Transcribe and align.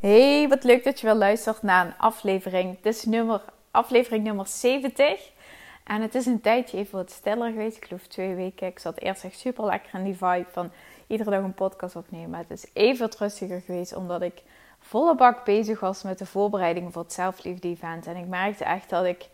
Hey, 0.00 0.48
wat 0.48 0.64
leuk 0.64 0.84
dat 0.84 1.00
je 1.00 1.06
weer 1.06 1.14
luistert 1.14 1.62
naar 1.62 1.86
een 1.86 1.96
aflevering. 1.96 2.76
Het 2.76 2.86
is 2.86 3.04
nummer, 3.04 3.40
aflevering 3.70 4.24
nummer 4.24 4.46
70. 4.46 5.30
En 5.84 6.02
het 6.02 6.14
is 6.14 6.26
een 6.26 6.40
tijdje 6.40 6.78
even 6.78 6.98
wat 6.98 7.10
stiller 7.10 7.50
geweest. 7.50 7.76
Ik 7.76 7.84
geloof 7.84 8.06
twee 8.06 8.34
weken. 8.34 8.66
Ik 8.66 8.78
zat 8.78 8.98
eerst 8.98 9.24
echt 9.24 9.38
super 9.38 9.64
lekker 9.64 9.98
in 9.98 10.04
die 10.04 10.16
vibe 10.16 10.46
van 10.50 10.70
iedere 11.06 11.30
dag 11.30 11.42
een 11.42 11.54
podcast 11.54 11.96
opnemen. 11.96 12.30
Maar 12.30 12.44
het 12.48 12.50
is 12.50 12.66
even 12.72 13.00
wat 13.08 13.18
rustiger 13.18 13.60
geweest 13.60 13.94
omdat 13.94 14.22
ik 14.22 14.42
volle 14.78 15.14
bak 15.14 15.44
bezig 15.44 15.80
was 15.80 16.02
met 16.02 16.18
de 16.18 16.26
voorbereiding 16.26 16.92
voor 16.92 17.02
het 17.02 17.12
zelfliefde 17.12 17.68
event. 17.68 18.06
En 18.06 18.16
ik 18.16 18.26
merkte 18.26 18.64
echt 18.64 18.90
dat 18.90 19.04
ik 19.04 19.28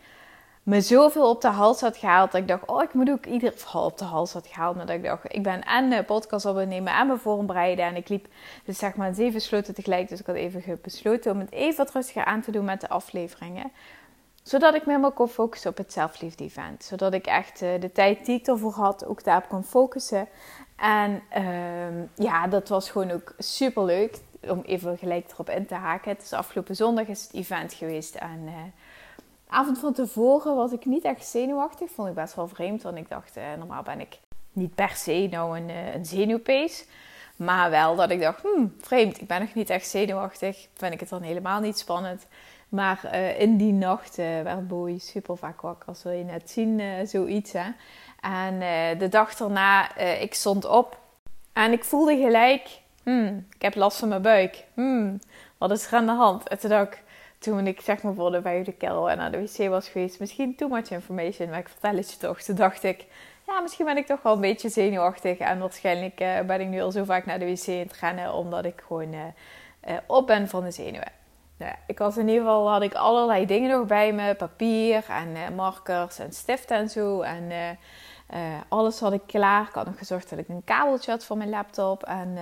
me 0.65 0.81
zoveel 0.81 1.29
op 1.29 1.41
de 1.41 1.47
hals 1.47 1.81
had 1.81 1.97
gehaald. 1.97 2.31
Dat 2.31 2.41
ik 2.41 2.47
dacht, 2.47 2.65
oh, 2.65 2.83
ik 2.83 2.93
moet 2.93 3.09
ook 3.09 3.25
ieder 3.25 3.51
geval 3.51 3.85
op 3.85 3.97
de 3.97 4.05
hals 4.05 4.33
had 4.33 4.47
gehaald. 4.47 4.75
Maar 4.75 4.85
dat 4.85 4.95
ik 4.95 5.03
dacht, 5.03 5.33
ik 5.35 5.43
ben 5.43 5.63
en 5.63 5.89
de 5.89 6.03
podcast 6.03 6.45
opnemen 6.45 6.93
en 6.93 7.07
me 7.07 7.17
voorbereiden. 7.17 7.85
En 7.85 7.95
ik 7.95 8.09
liep 8.09 8.27
dus 8.63 8.77
zeg 8.77 8.95
maar 8.95 9.13
zeven 9.13 9.41
sloten 9.41 9.73
tegelijk. 9.73 10.09
Dus 10.09 10.19
ik 10.19 10.25
had 10.25 10.35
even 10.35 10.79
besloten 10.81 11.31
om 11.31 11.39
het 11.39 11.51
even 11.51 11.77
wat 11.85 11.93
rustiger 11.93 12.25
aan 12.25 12.41
te 12.41 12.51
doen 12.51 12.65
met 12.65 12.81
de 12.81 12.89
afleveringen. 12.89 13.71
Zodat 14.43 14.75
ik 14.75 14.85
me 14.85 14.89
helemaal 14.89 15.11
kon 15.11 15.27
focussen 15.27 15.69
op 15.69 15.77
het 15.77 15.93
zelfliefde 15.93 16.43
event. 16.43 16.83
Zodat 16.83 17.13
ik 17.13 17.25
echt 17.25 17.61
uh, 17.61 17.69
de 17.79 17.91
tijd 17.91 18.25
die 18.25 18.39
ik 18.39 18.47
ervoor 18.47 18.73
had 18.73 19.05
ook 19.05 19.23
daarop 19.23 19.49
kon 19.49 19.63
focussen. 19.63 20.27
En 20.75 21.21
uh, 21.37 22.03
ja, 22.15 22.47
dat 22.47 22.69
was 22.69 22.89
gewoon 22.89 23.11
ook 23.11 23.33
super 23.37 23.83
leuk. 23.83 24.17
Om 24.47 24.61
even 24.65 24.97
gelijk 24.97 25.31
erop 25.31 25.49
in 25.49 25.65
te 25.65 25.75
haken. 25.75 26.11
Het 26.11 26.21
is 26.21 26.33
afgelopen 26.33 26.75
zondag 26.75 27.07
is 27.07 27.21
het 27.21 27.33
event 27.33 27.73
geweest. 27.73 28.15
En... 28.15 28.41
Uh, 28.45 28.53
avond 29.47 29.79
van 29.79 29.93
tevoren 29.93 30.55
was 30.55 30.71
ik 30.71 30.85
niet 30.85 31.03
echt 31.03 31.25
zenuwachtig. 31.25 31.91
Vond 31.91 32.07
ik 32.07 32.13
best 32.13 32.35
wel 32.35 32.47
vreemd. 32.47 32.83
Want 32.83 32.97
ik 32.97 33.09
dacht, 33.09 33.37
eh, 33.37 33.43
normaal 33.57 33.83
ben 33.83 33.99
ik 33.99 34.19
niet 34.51 34.75
per 34.75 34.89
se 34.89 35.27
nou 35.31 35.57
een, 35.57 35.69
uh, 35.69 35.93
een 35.93 36.05
zenuwpees. 36.05 36.85
Maar 37.35 37.69
wel 37.69 37.95
dat 37.95 38.09
ik 38.09 38.21
dacht, 38.21 38.41
hmm, 38.41 38.75
vreemd. 38.81 39.21
Ik 39.21 39.27
ben 39.27 39.39
nog 39.39 39.53
niet 39.53 39.69
echt 39.69 39.87
zenuwachtig. 39.87 40.67
Vind 40.73 40.93
ik 40.93 40.99
het 40.99 41.09
dan 41.09 41.21
helemaal 41.21 41.59
niet 41.59 41.77
spannend. 41.77 42.27
Maar 42.69 43.01
uh, 43.05 43.39
in 43.39 43.57
die 43.57 43.73
nacht 43.73 44.15
werd 44.15 44.67
Boy 44.67 44.97
super 44.97 45.37
vaak 45.37 45.61
wakker. 45.61 45.87
Als 45.87 46.03
wil 46.03 46.11
je 46.11 46.23
net 46.23 46.49
zien, 46.49 47.07
zoiets 47.07 47.51
hè. 47.51 47.69
En 48.21 48.59
de 48.97 49.09
dag 49.09 49.35
daarna, 49.35 49.97
ik 49.97 50.33
stond 50.33 50.65
op. 50.65 50.99
En 51.53 51.71
ik 51.71 51.83
voelde 51.83 52.17
gelijk, 52.17 52.79
hmm, 53.03 53.47
ik 53.55 53.61
heb 53.61 53.75
last 53.75 53.97
van 53.97 54.07
mijn 54.07 54.21
buik. 54.21 54.65
Hmm, 54.73 55.19
wat 55.57 55.71
is 55.71 55.87
er 55.87 55.93
aan 55.93 56.05
de 56.05 56.11
hand? 56.11 56.47
En 56.47 56.59
toen 56.59 56.69
dacht 56.69 56.97
toen 57.45 57.67
ik 57.67 57.81
zeg 57.81 58.01
maar 58.01 58.13
voor 58.13 58.31
de 58.31 58.41
vijfde 58.41 58.73
en 58.77 59.17
naar 59.17 59.31
de 59.31 59.41
wc 59.41 59.69
was 59.69 59.89
geweest, 59.89 60.19
misschien 60.19 60.55
too 60.55 60.69
much 60.69 60.89
information, 60.89 61.49
maar 61.49 61.59
ik 61.59 61.69
vertel 61.69 61.95
het 61.95 62.11
je 62.11 62.17
toch. 62.17 62.41
Toen 62.41 62.55
dacht 62.55 62.83
ik, 62.83 63.05
ja, 63.47 63.59
misschien 63.59 63.85
ben 63.85 63.97
ik 63.97 64.05
toch 64.05 64.21
wel 64.21 64.33
een 64.33 64.41
beetje 64.41 64.69
zenuwachtig. 64.69 65.37
En 65.37 65.59
waarschijnlijk 65.59 66.21
uh, 66.21 66.39
ben 66.39 66.61
ik 66.61 66.67
nu 66.67 66.81
al 66.81 66.91
zo 66.91 67.03
vaak 67.03 67.25
naar 67.25 67.39
de 67.39 67.45
wc 67.45 67.67
in 67.67 67.79
het 67.79 67.97
rennen, 67.99 68.33
omdat 68.33 68.65
ik 68.65 68.83
gewoon 68.87 69.13
uh, 69.13 69.19
uh, 69.87 69.97
op 70.05 70.27
ben 70.27 70.47
van 70.47 70.63
de 70.63 70.71
zenuwen. 70.71 71.11
Nou, 71.57 71.73
ik 71.87 71.97
was 71.97 72.17
in 72.17 72.27
ieder 72.27 72.43
geval, 72.43 72.69
had 72.69 72.81
ik 72.81 72.93
allerlei 72.93 73.45
dingen 73.45 73.69
nog 73.69 73.87
bij 73.87 74.13
me. 74.13 74.35
Papier 74.35 75.05
en 75.09 75.55
markers 75.55 76.19
en 76.19 76.33
stiften 76.33 76.77
en 76.77 76.89
zo. 76.89 77.21
En 77.21 77.77
alles 78.67 78.99
had 78.99 79.13
ik 79.13 79.21
klaar. 79.25 79.67
Ik 79.67 79.73
had 79.73 79.85
nog 79.85 79.97
gezorgd 79.97 80.29
dat 80.29 80.39
ik 80.39 80.47
een 80.47 80.63
kabeltje 80.65 81.11
had 81.11 81.25
voor 81.25 81.37
mijn 81.37 81.49
laptop. 81.49 82.03
En 82.03 82.37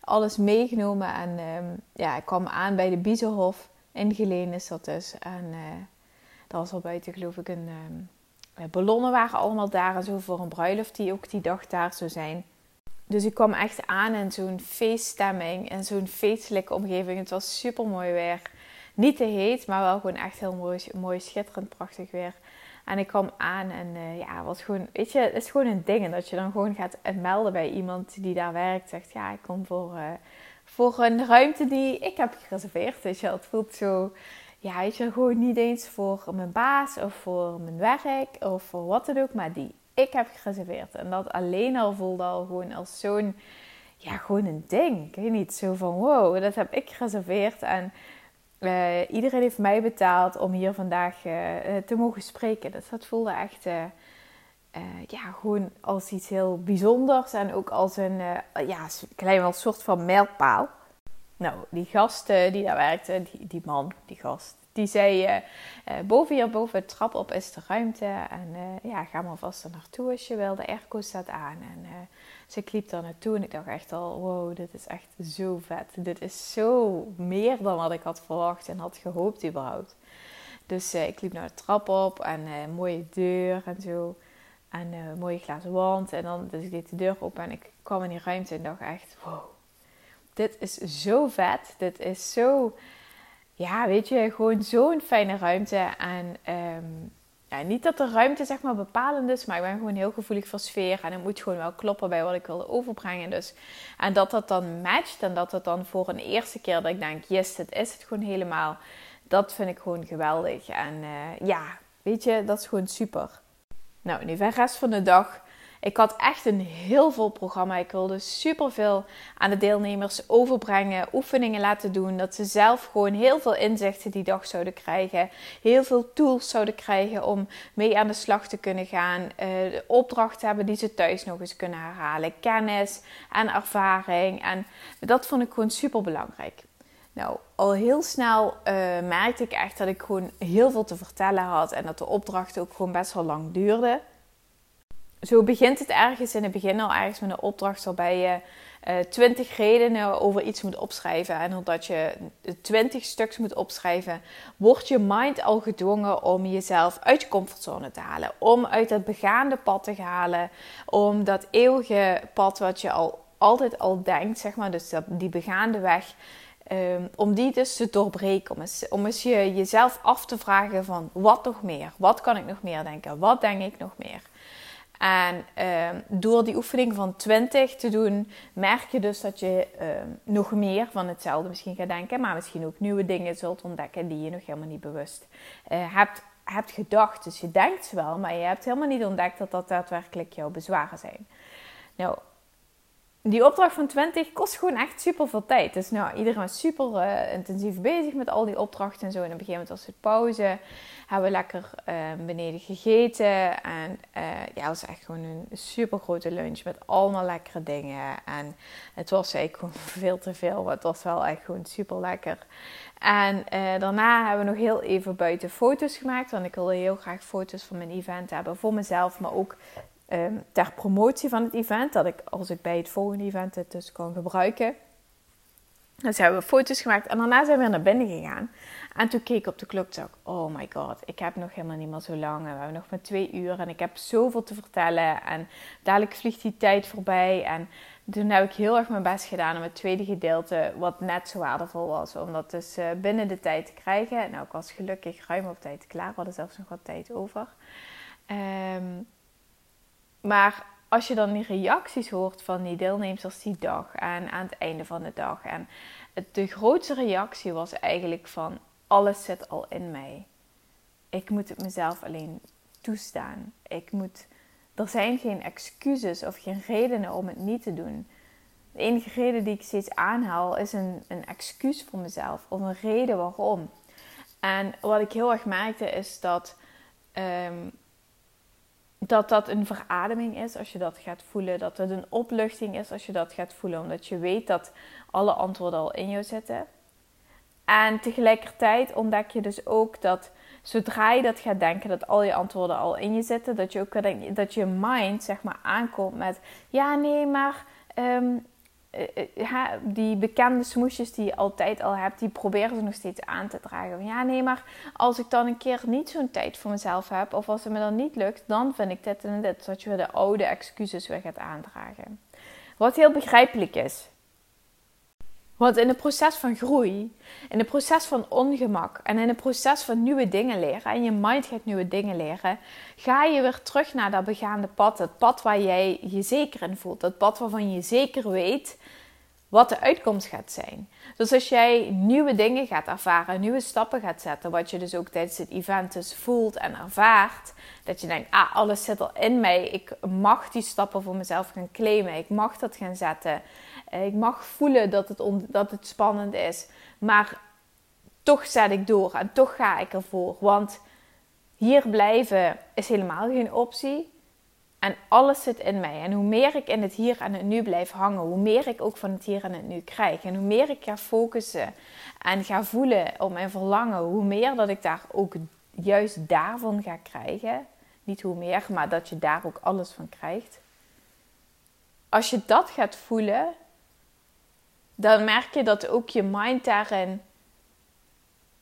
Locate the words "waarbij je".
147.84-148.40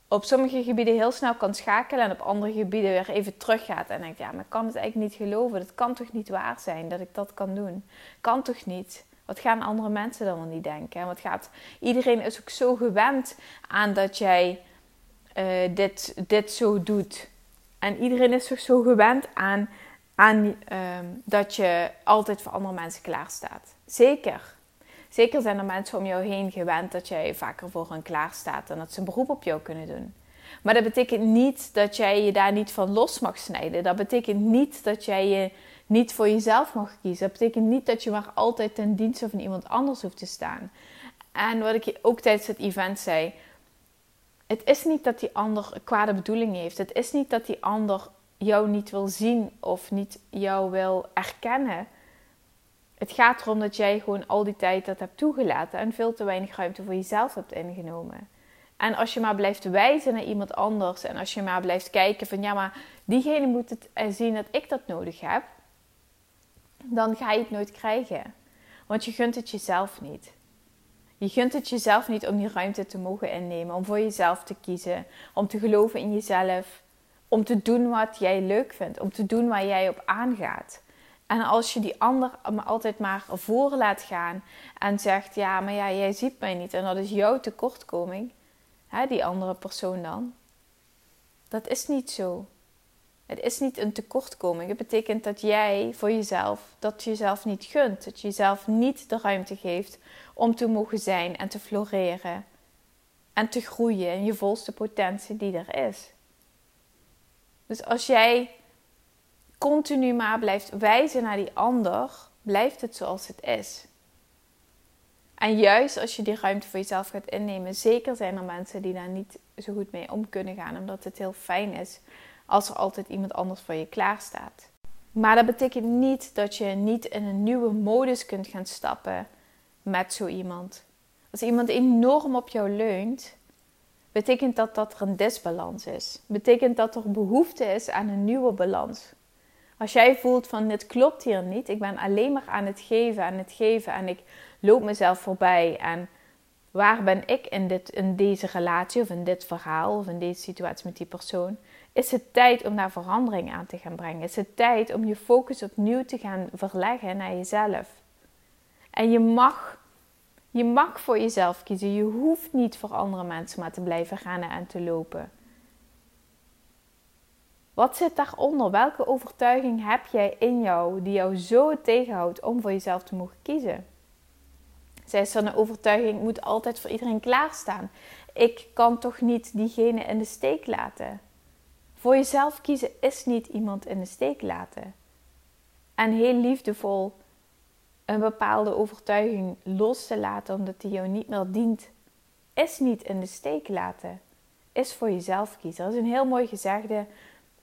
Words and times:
op 0.08 0.24
sommige 0.24 0.62
gebieden 0.62 0.94
heel 0.94 1.10
snel 1.10 1.34
kan 1.34 1.54
schakelen 1.54 2.04
en 2.04 2.10
op 2.10 2.20
andere 2.20 2.52
gebieden 2.52 2.90
weer 2.90 3.08
even 3.08 3.36
teruggaat. 3.36 3.88
En 3.88 4.00
denkt, 4.00 4.18
ja, 4.18 4.32
maar 4.32 4.44
ik 4.44 4.50
kan 4.50 4.66
het 4.66 4.76
eigenlijk 4.76 5.10
niet 5.10 5.28
geloven. 5.28 5.60
Dat 5.60 5.74
kan 5.74 5.94
toch 5.94 6.12
niet 6.12 6.28
waar 6.28 6.60
zijn 6.60 6.88
dat 6.88 7.00
ik 7.00 7.14
dat 7.14 7.34
kan 7.34 7.54
doen? 7.54 7.84
Kan 8.20 8.42
toch 8.42 8.66
niet? 8.66 9.04
Wat 9.24 9.38
gaan 9.38 9.62
andere 9.62 9.88
mensen 9.88 10.26
dan 10.26 10.38
wel 10.38 10.48
niet 10.48 10.64
denken? 10.64 11.00
En 11.00 11.06
wat 11.06 11.20
gaat... 11.20 11.50
Iedereen 11.80 12.20
is 12.20 12.40
ook 12.40 12.50
zo 12.50 12.74
gewend 12.74 13.38
aan 13.68 13.92
dat 13.92 14.18
jij 14.18 14.60
uh, 15.36 15.74
dit, 15.74 16.14
dit 16.26 16.50
zo 16.50 16.82
doet. 16.82 17.28
En 17.78 18.02
iedereen 18.02 18.32
is 18.32 18.46
toch 18.46 18.60
zo 18.60 18.82
gewend 18.82 19.28
aan, 19.34 19.68
aan 20.14 20.44
uh, 20.44 20.98
dat 21.24 21.54
je 21.54 21.90
altijd 22.04 22.42
voor 22.42 22.52
andere 22.52 22.74
mensen 22.74 23.02
klaar 23.02 23.30
staat. 23.30 23.74
Zeker. 23.86 24.55
Zeker 25.16 25.42
zijn 25.42 25.58
er 25.58 25.64
mensen 25.64 25.98
om 25.98 26.06
jou 26.06 26.24
heen 26.24 26.52
gewend 26.52 26.92
dat 26.92 27.08
jij 27.08 27.34
vaker 27.34 27.70
voor 27.70 27.86
hen 27.90 28.02
klaar 28.02 28.32
staat 28.32 28.70
en 28.70 28.78
dat 28.78 28.92
ze 28.92 28.98
een 28.98 29.04
beroep 29.04 29.28
op 29.30 29.42
jou 29.42 29.60
kunnen 29.60 29.86
doen. 29.86 30.14
Maar 30.62 30.74
dat 30.74 30.82
betekent 30.82 31.22
niet 31.22 31.74
dat 31.74 31.96
jij 31.96 32.24
je 32.24 32.32
daar 32.32 32.52
niet 32.52 32.70
van 32.70 32.92
los 32.92 33.18
mag 33.18 33.38
snijden. 33.38 33.82
Dat 33.82 33.96
betekent 33.96 34.40
niet 34.40 34.84
dat 34.84 35.04
jij 35.04 35.28
je 35.28 35.50
niet 35.86 36.12
voor 36.12 36.28
jezelf 36.28 36.74
mag 36.74 36.92
kiezen. 37.00 37.28
Dat 37.28 37.38
betekent 37.38 37.64
niet 37.64 37.86
dat 37.86 38.02
je 38.02 38.10
maar 38.10 38.30
altijd 38.34 38.74
ten 38.74 38.94
dienste 38.94 39.28
van 39.28 39.38
iemand 39.38 39.68
anders 39.68 40.02
hoeft 40.02 40.16
te 40.16 40.26
staan. 40.26 40.70
En 41.32 41.58
wat 41.58 41.74
ik 41.74 41.98
ook 42.02 42.20
tijdens 42.20 42.46
het 42.46 42.58
event 42.58 42.98
zei. 42.98 43.32
Het 44.46 44.60
is 44.64 44.84
niet 44.84 45.04
dat 45.04 45.20
die 45.20 45.30
ander 45.32 45.72
kwade 45.84 46.14
bedoeling 46.14 46.54
heeft. 46.54 46.78
Het 46.78 46.92
is 46.92 47.12
niet 47.12 47.30
dat 47.30 47.46
die 47.46 47.64
ander 47.64 48.08
jou 48.36 48.68
niet 48.68 48.90
wil 48.90 49.08
zien 49.08 49.50
of 49.60 49.90
niet 49.90 50.18
jou 50.30 50.70
wil 50.70 51.06
erkennen. 51.14 51.86
Het 52.98 53.12
gaat 53.12 53.40
erom 53.40 53.60
dat 53.60 53.76
jij 53.76 54.00
gewoon 54.00 54.26
al 54.26 54.44
die 54.44 54.56
tijd 54.56 54.86
dat 54.86 54.98
hebt 54.98 55.16
toegelaten 55.16 55.78
en 55.78 55.92
veel 55.92 56.14
te 56.14 56.24
weinig 56.24 56.56
ruimte 56.56 56.82
voor 56.82 56.94
jezelf 56.94 57.34
hebt 57.34 57.52
ingenomen. 57.52 58.28
En 58.76 58.94
als 58.94 59.14
je 59.14 59.20
maar 59.20 59.34
blijft 59.34 59.64
wijzen 59.64 60.12
naar 60.12 60.24
iemand 60.24 60.54
anders 60.54 61.04
en 61.04 61.16
als 61.16 61.34
je 61.34 61.42
maar 61.42 61.60
blijft 61.60 61.90
kijken 61.90 62.26
van 62.26 62.42
ja, 62.42 62.54
maar 62.54 62.78
diegene 63.04 63.46
moet 63.46 63.70
het 63.70 63.88
eh, 63.92 64.06
zien 64.10 64.34
dat 64.34 64.46
ik 64.50 64.68
dat 64.68 64.86
nodig 64.86 65.20
heb, 65.20 65.42
dan 66.84 67.16
ga 67.16 67.32
je 67.32 67.38
het 67.38 67.50
nooit 67.50 67.70
krijgen. 67.70 68.34
Want 68.86 69.04
je 69.04 69.12
gunt 69.12 69.34
het 69.34 69.50
jezelf 69.50 70.00
niet. 70.00 70.32
Je 71.18 71.28
gunt 71.28 71.52
het 71.52 71.68
jezelf 71.68 72.08
niet 72.08 72.26
om 72.26 72.36
die 72.36 72.48
ruimte 72.48 72.86
te 72.86 72.98
mogen 72.98 73.32
innemen, 73.32 73.74
om 73.74 73.84
voor 73.84 74.00
jezelf 74.00 74.44
te 74.44 74.54
kiezen, 74.60 75.06
om 75.34 75.46
te 75.46 75.58
geloven 75.58 76.00
in 76.00 76.12
jezelf, 76.12 76.82
om 77.28 77.44
te 77.44 77.62
doen 77.62 77.88
wat 77.88 78.18
jij 78.18 78.40
leuk 78.42 78.72
vindt, 78.72 79.00
om 79.00 79.12
te 79.12 79.26
doen 79.26 79.48
waar 79.48 79.66
jij 79.66 79.88
op 79.88 80.02
aangaat. 80.04 80.82
En 81.26 81.42
als 81.42 81.74
je 81.74 81.80
die 81.80 82.00
ander 82.00 82.30
altijd 82.64 82.98
maar 82.98 83.24
voor 83.28 83.70
laat 83.70 84.02
gaan 84.02 84.44
en 84.78 84.98
zegt: 84.98 85.34
Ja, 85.34 85.60
maar 85.60 85.72
ja, 85.72 85.92
jij 85.92 86.12
ziet 86.12 86.40
mij 86.40 86.54
niet 86.54 86.74
en 86.74 86.84
dat 86.84 86.96
is 86.96 87.10
jouw 87.10 87.40
tekortkoming, 87.40 88.32
hè, 88.86 89.06
die 89.06 89.24
andere 89.24 89.54
persoon 89.54 90.02
dan. 90.02 90.34
Dat 91.48 91.68
is 91.68 91.86
niet 91.86 92.10
zo. 92.10 92.46
Het 93.26 93.40
is 93.40 93.58
niet 93.58 93.78
een 93.78 93.92
tekortkoming. 93.92 94.68
Het 94.68 94.78
betekent 94.78 95.24
dat 95.24 95.40
jij 95.40 95.92
voor 95.94 96.10
jezelf, 96.10 96.60
dat 96.78 97.04
je 97.04 97.10
jezelf 97.10 97.44
niet 97.44 97.64
gunt. 97.64 98.04
Dat 98.04 98.20
je 98.20 98.26
jezelf 98.26 98.66
niet 98.66 99.08
de 99.08 99.18
ruimte 99.22 99.56
geeft 99.56 99.98
om 100.34 100.54
te 100.54 100.66
mogen 100.66 100.98
zijn 100.98 101.36
en 101.36 101.48
te 101.48 101.58
floreren. 101.58 102.44
En 103.32 103.48
te 103.48 103.60
groeien 103.60 104.12
in 104.12 104.24
je 104.24 104.34
volste 104.34 104.72
potentie 104.72 105.36
die 105.36 105.56
er 105.56 105.88
is. 105.88 106.10
Dus 107.66 107.84
als 107.84 108.06
jij 108.06 108.50
continu 109.68 110.12
maar 110.12 110.38
blijft 110.38 110.70
wijzen 110.78 111.22
naar 111.22 111.36
die 111.36 111.50
ander, 111.52 112.10
blijft 112.42 112.80
het 112.80 112.96
zoals 112.96 113.26
het 113.26 113.42
is. 113.42 113.86
En 115.34 115.58
juist 115.58 115.98
als 116.00 116.16
je 116.16 116.22
die 116.22 116.34
ruimte 116.40 116.68
voor 116.68 116.78
jezelf 116.78 117.08
gaat 117.08 117.30
innemen, 117.30 117.74
zeker 117.74 118.16
zijn 118.16 118.36
er 118.36 118.42
mensen 118.42 118.82
die 118.82 118.92
daar 118.92 119.08
niet 119.08 119.38
zo 119.58 119.72
goed 119.72 119.92
mee 119.92 120.12
om 120.12 120.28
kunnen 120.28 120.54
gaan, 120.54 120.76
omdat 120.76 121.04
het 121.04 121.18
heel 121.18 121.32
fijn 121.32 121.72
is 121.72 122.00
als 122.46 122.68
er 122.68 122.74
altijd 122.76 123.08
iemand 123.08 123.32
anders 123.32 123.60
voor 123.60 123.74
je 123.74 123.86
klaar 123.86 124.20
staat. 124.20 124.68
Maar 125.12 125.34
dat 125.34 125.46
betekent 125.46 125.84
niet 125.84 126.34
dat 126.34 126.56
je 126.56 126.64
niet 126.64 127.04
in 127.04 127.24
een 127.24 127.42
nieuwe 127.42 127.72
modus 127.72 128.26
kunt 128.26 128.46
gaan 128.46 128.66
stappen 128.66 129.26
met 129.82 130.12
zo 130.12 130.26
iemand. 130.26 130.84
Als 131.30 131.42
iemand 131.42 131.68
enorm 131.68 132.36
op 132.36 132.48
jou 132.48 132.70
leunt, 132.70 133.36
betekent 134.12 134.56
dat 134.56 134.74
dat 134.74 134.94
er 134.94 135.02
een 135.02 135.16
disbalans 135.16 135.86
is. 135.86 136.20
Betekent 136.26 136.76
dat 136.76 136.94
er 136.94 137.10
behoefte 137.10 137.64
is 137.64 137.90
aan 137.90 138.08
een 138.08 138.24
nieuwe 138.24 138.52
balans. 138.52 139.14
Als 139.78 139.92
jij 139.92 140.16
voelt 140.16 140.46
van 140.46 140.68
dit 140.68 140.86
klopt 140.86 141.22
hier 141.22 141.42
niet, 141.42 141.68
ik 141.68 141.78
ben 141.78 141.98
alleen 141.98 142.32
maar 142.32 142.46
aan 142.46 142.66
het 142.66 142.80
geven, 142.80 143.24
aan 143.24 143.34
het 143.34 143.52
geven 143.52 143.92
en 143.92 144.08
ik 144.08 144.22
loop 144.60 144.82
mezelf 144.82 145.18
voorbij 145.18 145.76
en 145.78 146.08
waar 146.70 147.02
ben 147.02 147.22
ik 147.26 147.46
in, 147.46 147.68
dit, 147.68 147.88
in 147.88 148.16
deze 148.16 148.46
relatie 148.46 149.02
of 149.02 149.10
in 149.10 149.24
dit 149.24 149.44
verhaal 149.44 149.98
of 149.98 150.06
in 150.06 150.18
deze 150.18 150.40
situatie 150.40 150.86
met 150.86 150.96
die 150.96 151.06
persoon, 151.06 151.56
is 151.92 152.10
het 152.10 152.32
tijd 152.32 152.64
om 152.64 152.76
daar 152.76 152.90
verandering 152.90 153.52
aan 153.52 153.66
te 153.66 153.78
gaan 153.78 153.94
brengen. 153.94 154.22
Is 154.22 154.36
het 154.36 154.56
tijd 154.56 154.94
om 154.94 155.04
je 155.04 155.16
focus 155.16 155.62
opnieuw 155.62 156.04
te 156.04 156.18
gaan 156.18 156.48
verleggen 156.54 157.16
naar 157.16 157.32
jezelf. 157.32 157.88
En 158.90 159.10
je 159.10 159.18
mag, 159.18 159.78
je 160.50 160.64
mag 160.64 161.00
voor 161.00 161.18
jezelf 161.18 161.62
kiezen. 161.62 161.94
Je 161.94 162.02
hoeft 162.02 162.52
niet 162.52 162.76
voor 162.76 162.94
andere 162.94 163.24
mensen 163.24 163.60
maar 163.60 163.72
te 163.72 163.80
blijven 163.80 164.18
gaan 164.18 164.42
en 164.42 164.66
te 164.66 164.80
lopen. 164.80 165.30
Wat 167.76 167.96
zit 167.96 168.16
daaronder? 168.16 168.70
Welke 168.70 169.06
overtuiging 169.06 169.84
heb 169.84 170.06
jij 170.06 170.36
in 170.38 170.62
jou 170.62 171.02
die 171.02 171.12
jou 171.12 171.36
zo 171.36 171.80
tegenhoudt 171.80 172.40
om 172.40 172.60
voor 172.60 172.72
jezelf 172.72 173.02
te 173.02 173.14
mogen 173.14 173.36
kiezen? 173.42 173.86
Zij 175.04 175.20
is 175.20 175.32
dan 175.32 175.46
een 175.46 175.54
overtuiging, 175.54 176.16
ik 176.16 176.22
moet 176.22 176.40
altijd 176.40 176.80
voor 176.80 176.90
iedereen 176.90 177.20
klaarstaan. 177.20 177.90
Ik 178.32 178.66
kan 178.74 178.98
toch 178.98 179.20
niet 179.20 179.56
diegene 179.56 180.00
in 180.00 180.18
de 180.18 180.24
steek 180.24 180.66
laten. 180.66 181.20
Voor 181.94 182.14
jezelf 182.14 182.60
kiezen 182.60 182.90
is 183.00 183.24
niet 183.24 183.46
iemand 183.46 183.86
in 183.86 184.00
de 184.00 184.06
steek 184.06 184.42
laten. 184.42 184.94
En 185.94 186.12
heel 186.12 186.34
liefdevol 186.34 187.16
een 188.04 188.20
bepaalde 188.20 188.74
overtuiging 188.74 189.56
los 189.62 190.06
te 190.06 190.18
laten 190.18 190.54
omdat 190.54 190.80
die 190.80 190.90
jou 190.90 191.08
niet 191.08 191.28
meer 191.28 191.46
dient, 191.52 191.88
is 192.54 192.78
niet 192.78 193.02
in 193.02 193.20
de 193.20 193.26
steek 193.26 193.68
laten. 193.68 194.20
Is 194.72 194.94
voor 194.94 195.10
jezelf 195.10 195.56
kiezen. 195.56 195.84
Dat 195.84 195.94
is 195.94 196.00
een 196.00 196.06
heel 196.06 196.26
mooi 196.26 196.46
gezegde. 196.46 197.06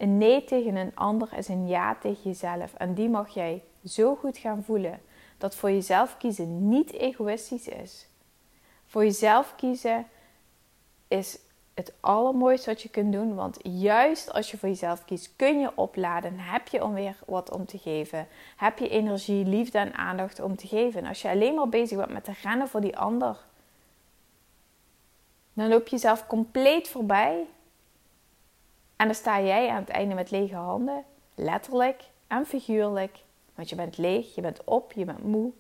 Een 0.04 0.18
nee 0.18 0.44
tegen 0.44 0.76
een 0.76 0.96
ander 0.96 1.38
is 1.38 1.48
een 1.48 1.68
ja 1.68 1.96
tegen 1.96 2.22
jezelf. 2.24 2.74
En 2.74 2.94
die 2.94 3.10
mag 3.10 3.34
jij 3.34 3.64
zo 3.86 4.16
goed 4.16 4.38
gaan 4.38 4.64
voelen 4.64 5.02
dat 5.38 5.56
voor 5.56 5.72
jezelf 5.72 6.18
kiezen 6.18 6.70
niet 6.70 6.94
egoïstisch 6.94 7.68
is. 7.68 8.08
Voor 8.86 9.04
jezelf 9.04 9.56
kiezen 9.56 10.08
is 11.08 11.40
het 11.74 11.94
allermooiste 12.00 12.70
wat 12.70 12.82
je 12.82 12.90
kunt 12.90 13.14
doen. 13.14 13.36
Want 13.36 13.60
juist 13.62 14.34
als 14.34 14.52
je 14.52 14.58
voor 14.58 14.70
jezelf 14.70 15.06
kiest, 15.06 15.34
kun 15.36 15.60
je 15.60 15.72
opladen. 15.76 16.40
Heb 16.40 16.68
je 16.68 16.84
om 16.84 16.94
weer 16.94 17.18
wat 17.26 17.52
om 17.52 17.66
te 17.66 17.78
geven. 17.78 18.28
Heb 18.56 18.80
je 18.80 18.90
energie, 18.90 19.46
liefde 19.46 19.78
en 19.78 19.94
aandacht 19.94 20.40
om 20.40 20.56
te 20.56 20.68
geven. 20.68 21.02
En 21.02 21.08
als 21.08 21.22
je 21.22 21.30
alleen 21.30 21.56
maar 21.56 21.70
bezig 21.70 21.98
bent 21.98 22.12
met 22.12 22.24
te 22.24 22.34
rennen 22.42 22.68
voor 22.68 22.82
die 22.82 22.98
ander, 22.98 23.38
dan 25.54 25.68
loop 25.68 25.84
je 25.84 25.96
jezelf 25.96 26.28
compleet 26.28 26.88
voorbij. 26.90 27.48
En 28.96 29.06
dan 29.06 29.16
sta 29.16 29.42
jij 29.42 29.70
aan 29.70 29.82
het 29.82 29.90
einde 29.90 30.16
met 30.16 30.32
lege 30.32 30.56
handen, 30.56 31.04
letterlijk 31.36 32.04
en 32.28 32.46
figuurlijk. 32.46 33.24
Want 33.56 33.70
je 33.70 33.76
bent 33.76 33.98
leeg, 33.98 34.36
je 34.36 34.42
bent 34.42 34.64
op, 34.64 34.92
je 34.92 35.06
bent 35.06 35.24
moe. 35.24 35.52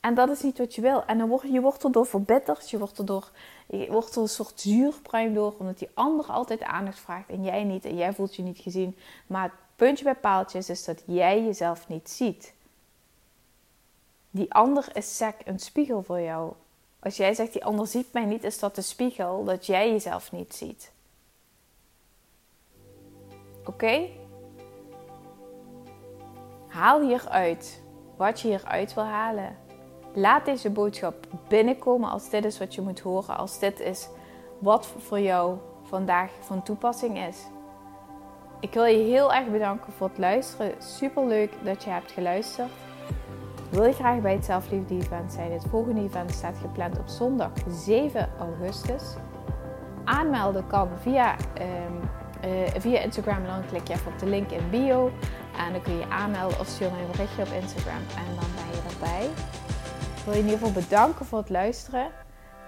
En 0.00 0.14
dat 0.14 0.28
is 0.28 0.42
niet 0.42 0.58
wat 0.58 0.74
je 0.74 0.80
wil. 0.80 1.04
En 1.04 1.18
dan 1.18 1.28
word 1.28 1.42
je 1.42 1.60
wordt 1.60 1.84
erdoor 1.84 2.06
verbitterd, 2.06 2.70
je 2.70 2.78
wordt 2.78 2.98
erdoor 2.98 3.30
je 3.68 3.86
wordt 3.90 4.14
er 4.14 4.22
een 4.22 4.28
soort 4.28 4.60
zuurpruim 4.60 5.34
door, 5.34 5.54
omdat 5.58 5.78
die 5.78 5.88
ander 5.94 6.26
altijd 6.26 6.62
aandacht 6.62 6.98
vraagt 6.98 7.28
en 7.28 7.44
jij 7.44 7.64
niet. 7.64 7.84
En 7.84 7.96
jij 7.96 8.12
voelt 8.12 8.36
je 8.36 8.42
niet 8.42 8.58
gezien. 8.58 8.96
Maar 9.26 9.42
het 9.42 9.52
puntje 9.76 10.04
bij 10.04 10.14
paaltjes 10.14 10.68
is 10.68 10.84
dat 10.84 11.02
jij 11.06 11.44
jezelf 11.44 11.88
niet 11.88 12.10
ziet. 12.10 12.52
Die 14.30 14.52
ander 14.52 14.96
is 14.96 15.16
sec 15.16 15.34
een 15.44 15.58
spiegel 15.58 16.02
voor 16.02 16.20
jou. 16.20 16.52
Als 16.98 17.16
jij 17.16 17.34
zegt 17.34 17.52
die 17.52 17.64
ander 17.64 17.86
ziet 17.86 18.12
mij 18.12 18.24
niet, 18.24 18.44
is 18.44 18.58
dat 18.58 18.74
de 18.74 18.82
spiegel 18.82 19.44
dat 19.44 19.66
jij 19.66 19.90
jezelf 19.90 20.32
niet 20.32 20.54
ziet. 20.54 20.92
Oké? 23.68 24.08
Haal 26.68 27.00
hieruit 27.00 27.82
wat 28.16 28.40
je 28.40 28.48
hieruit 28.48 28.94
wil 28.94 29.04
halen. 29.04 29.56
Laat 30.14 30.44
deze 30.44 30.70
boodschap 30.70 31.14
binnenkomen 31.48 32.10
als 32.10 32.30
dit 32.30 32.44
is 32.44 32.58
wat 32.58 32.74
je 32.74 32.80
moet 32.80 33.00
horen, 33.00 33.36
als 33.36 33.58
dit 33.58 33.80
is 33.80 34.08
wat 34.58 34.86
voor 34.86 35.20
jou 35.20 35.56
vandaag 35.82 36.30
van 36.40 36.62
toepassing 36.62 37.18
is. 37.18 37.46
Ik 38.60 38.74
wil 38.74 38.84
je 38.84 38.96
heel 38.96 39.34
erg 39.34 39.50
bedanken 39.50 39.92
voor 39.92 40.08
het 40.08 40.18
luisteren. 40.18 40.82
Super 40.82 41.26
leuk 41.26 41.52
dat 41.64 41.84
je 41.84 41.90
hebt 41.90 42.10
geluisterd. 42.10 42.70
Wil 43.70 43.84
je 43.84 43.92
graag 43.92 44.20
bij 44.20 44.32
het 44.32 44.44
Zelfliefde 44.44 44.94
Event 44.94 45.32
zijn? 45.32 45.52
Het 45.52 45.64
volgende 45.70 46.02
event 46.02 46.30
staat 46.30 46.58
gepland 46.58 46.98
op 46.98 47.08
zondag 47.08 47.50
7 47.68 48.28
augustus. 48.38 49.14
Aanmelden 50.04 50.66
kan 50.66 50.88
via, 50.98 51.36
um, 51.60 52.00
via 52.78 52.98
Instagram 53.00 53.44
dan 53.44 53.66
klik 53.68 53.88
je 53.88 53.94
even 53.94 54.12
op 54.12 54.18
de 54.18 54.26
link 54.26 54.50
in 54.50 54.70
bio. 54.70 55.12
En 55.66 55.72
dan 55.72 55.82
kun 55.82 55.92
je 55.92 55.98
je 55.98 56.08
aanmelden 56.08 56.60
of 56.60 56.66
stuur 56.66 56.90
mij 56.90 57.00
een 57.00 57.10
berichtje 57.10 57.42
op 57.42 57.52
Instagram 57.62 58.02
en 58.16 58.34
dan 58.34 58.48
ben 58.54 58.66
je 58.72 58.94
erbij 58.94 59.30
wil 60.28 60.36
je 60.36 60.42
in 60.42 60.52
ieder 60.52 60.66
geval 60.66 60.82
bedanken 60.82 61.26
voor 61.26 61.38
het 61.38 61.50
luisteren. 61.50 62.06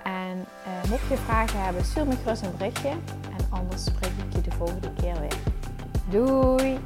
En 0.03 0.39
uh, 0.39 0.91
mocht 0.91 1.09
je 1.09 1.17
vragen 1.17 1.65
hebben, 1.65 1.85
stuur 1.85 2.07
me 2.07 2.17
gerust 2.23 2.43
een 2.43 2.57
berichtje. 2.57 2.89
En 2.89 3.47
anders 3.51 3.85
spreek 3.85 4.13
ik 4.27 4.33
je 4.33 4.41
de 4.41 4.51
volgende 4.51 4.93
keer 4.93 5.21
weer. 5.21 5.37
Doei! 6.09 6.79